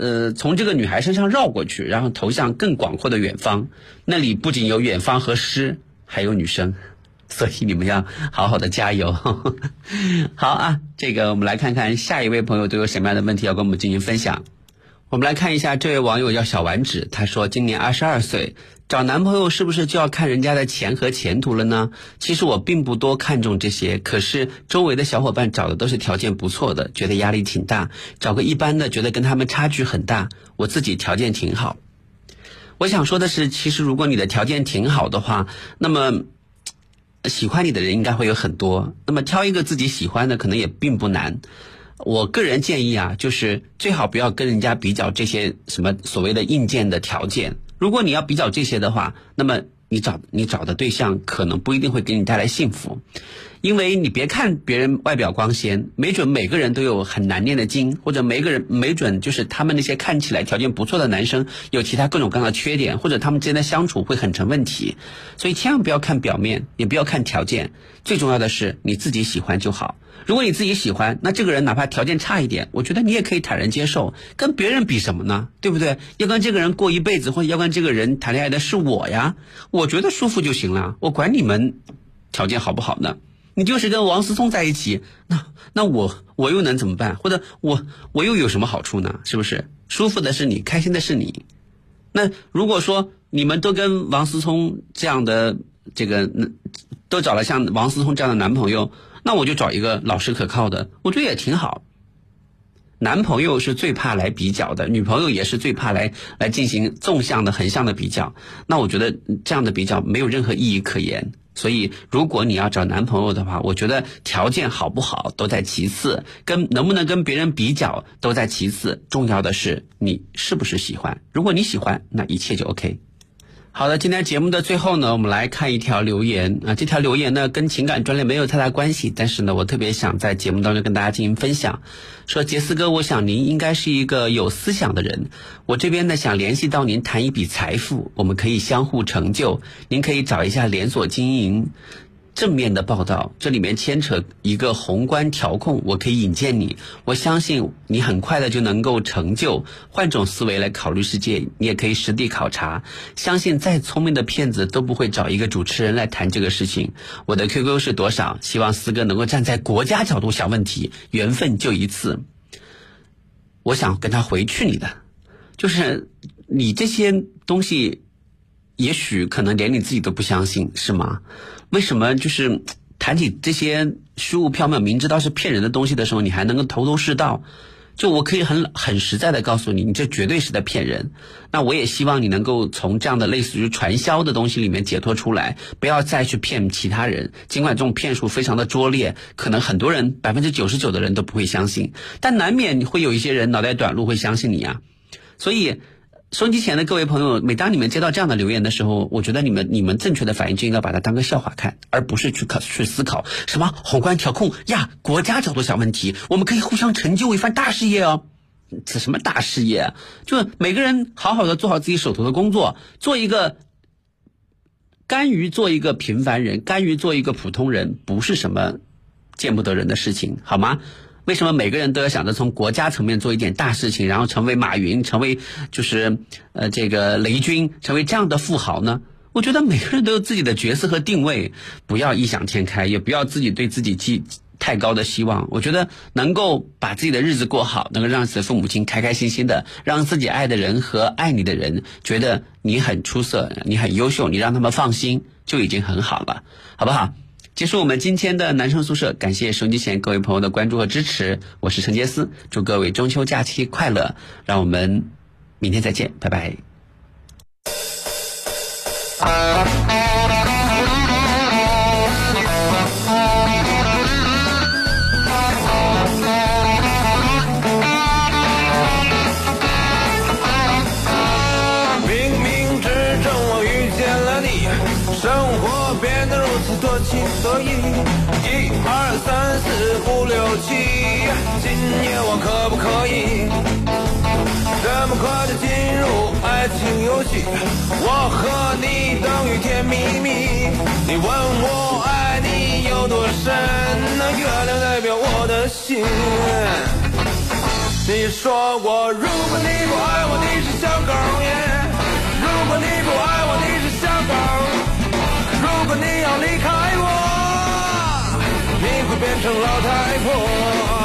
[0.00, 3.68] 呃，从这个女孩身上绕过去，然后投向更广阔的远方。
[4.06, 6.74] 那里不仅有远方和诗，还有女生，
[7.28, 9.12] 所以你们要好好的加油。
[10.34, 14.42] 好啊，这个我们来看看下一位朋友都有什么样的问题要跟我们进行分享。
[15.10, 18.56] 我们来看一下，这位网友叫小丸子，他说今年二十二岁。
[18.90, 21.92] 找男朋友是不是就要看人家的钱和前途了呢？
[22.18, 27.88] 其实我并不多看重这些，可是周围的小伙伴找的都是条件不错的，觉得压力挺大；
[28.18, 30.28] 找个一般的，觉得跟他们差距很大。
[30.56, 31.76] 我自己条件挺好。
[32.78, 35.46] 我想说的是，其实如果你的条件挺好的话，
[35.78, 36.24] 那么
[37.26, 38.96] 喜欢你的人应该会有很多。
[39.06, 41.38] 那么挑一个自己喜欢的，可能也并不难。
[41.98, 47.54] 我个人建议啊，就是最好不要跟人家比较这些什么所谓的硬件的条件。
[47.80, 53.00] 如果你要比较这些的话，那么你找你找的对象可能不一定会给你带来幸福，
[53.60, 64.96] 因为你别看别人外表光鲜，没准每个人都有很难念的经，或者每个人没准就是他们那些看起来条件不错的男生有其他各种各样的缺点，或者他们之间的相处会很成问题，
[65.36, 69.96] 所以千万不要看表面，也不要看条件，最重要的是你自己喜欢就好。
[70.26, 74.14] 如果你自己喜欢，那这个人哪怕条件差一点，我觉得你也可以坦然接受。
[74.36, 75.48] 跟别人比什么呢？
[75.60, 75.98] 对不对？
[76.18, 79.36] 要跟这个人过一辈子，或者要跟这个人谈恋爱的是我呀，
[79.70, 80.96] 我觉得舒服就行了。
[81.00, 81.74] 我管你们
[82.32, 83.16] 条件好不好呢？
[83.54, 87.16] 你就是跟王思聪在一起，那那我我又能怎么办？
[87.16, 89.20] 或者我我又有什么好处呢？
[89.24, 89.68] 是不是？
[89.88, 91.44] 舒服的是你，开心的是你。
[92.12, 95.56] 那如果说你们都跟王思聪这样的
[95.94, 96.30] 这个，
[97.08, 98.92] 都找了像王思聪这样的男朋友。
[99.22, 101.82] 那我就找一个老实可靠的，我觉得也挺好。
[102.98, 108.34] 男朋友是最怕来比较的，女朋友也是最怕来来进行纵向的、横向的比较。
[108.66, 111.32] 那我觉得这样的比较没有任何意义可言。
[111.54, 121.20] 所以，如果你要找男朋友的话，我觉得条件好不好都在其次，跟能不能跟别人比较都在其次，重要的是你是不是喜欢。
[121.32, 123.00] 如果你喜欢，那一切就 OK。
[123.72, 126.74] 好的，今天节目的最后呢，我们来看一条留言啊。
[126.74, 131.80] 这条留言呢，跟情感专列没有太大关系，但是呢，我特别想在节目当中跟大家进行分享。
[132.26, 135.30] 说杰斯哥，我想您应该是一个有思想的人，
[135.66, 139.62] 我这边呢想联系到您谈一笔财富，我们可以相互成就。
[139.88, 141.70] 您可以找一下连锁经营。
[142.40, 146.78] 正面的报道，这里面牵扯一个宏观调控，我可以引荐你。
[147.04, 149.66] 我相信你很快的就能够成就。
[149.90, 152.82] 换种思维来考虑世界，你也可以实地考察。
[153.14, 156.92] 相信再聪明的骗子都不会找一个主持人来谈这个事情。
[157.26, 158.38] 我的 QQ 是多少？
[158.40, 160.92] 希望四哥能够站在国家角度想问题。
[161.10, 162.20] 缘分就一次，
[163.62, 164.88] 我想跟他回去你的，
[165.58, 166.08] 就是
[166.46, 168.00] 你这些东西，
[168.80, 171.20] 也许可能连你自己都不相信，是吗？
[171.68, 172.62] 为什么就是
[172.98, 177.42] 谈起这些虚无缥缈、明知道是骗人的东西的时候，你还能够头头是道？
[177.96, 181.10] 就我可以很很实在的告诉你，你这绝对是在骗人。
[181.52, 187.32] 那我也希望你能够从这样的类似于传销的东西里面解脱出来，不要再去骗其他人。
[187.48, 194.80] 尽管这种骗术非常的拙劣，可能很多人百分之九十九的人都不会相信，但难免会有一些人脑袋短路会相信你啊。
[195.36, 195.80] 所以。
[196.32, 208.26] 收音机前的各位朋友，每当你们接到这样的留言的时候，我觉得你们你们正确的反应就应该把它当个笑话看，而不是去考去思考什么宏观调控呀，国家角度想问题，我们可以互相成就一番大事业哦。
[208.86, 209.92] 这什么大事业？
[210.24, 213.56] 就每个人好好的做好自己手头的工作，做一个
[215.08, 218.78] 甘于做一个平凡人，甘于做一个普通人，不是什么
[219.34, 220.78] 见不得人的事情，好吗？
[221.24, 225.38] 为什么每个人都要想着从国家层面做一点大事情，然后成为马云，成为
[225.70, 226.18] 就是
[226.52, 229.00] 呃这个雷军，成为这样的富豪呢？
[229.32, 231.52] 我觉得每个人都有自己的角色和定位，
[231.86, 234.24] 不要异想天开，也不要自己对自己寄
[234.58, 235.46] 太高的希望。
[235.52, 246.42] 我觉得能够把自己的日子过好，能够让自己的父母亲开开心心的，让自己爱的人和爱你的人觉得你很出色，你很优秀，你让他们放心就已经很好了，
[246.76, 247.14] 好不好？
[247.54, 254.14] 结束我们今天的男生宿舍，感谢收机前各位朋友的关注和支持，我是陈杰斯，祝各位中秋假期快乐，
[254.46, 255.10] 让我们
[255.58, 256.56] 明天再见，拜拜。
[287.22, 290.70] 我和你等于甜蜜蜜。
[291.06, 293.52] 你问我爱你有多深，
[294.18, 296.04] 那月亮代表我的心。
[298.08, 301.12] 你说过，如果你不爱我，你是小狗
[301.44, 301.50] 耶；
[302.40, 304.32] 如果你不爱我，你是小狗；
[305.62, 306.66] 如果你要离开
[306.96, 307.04] 我，
[308.80, 309.88] 你会变成老太
[310.24, 310.99] 婆。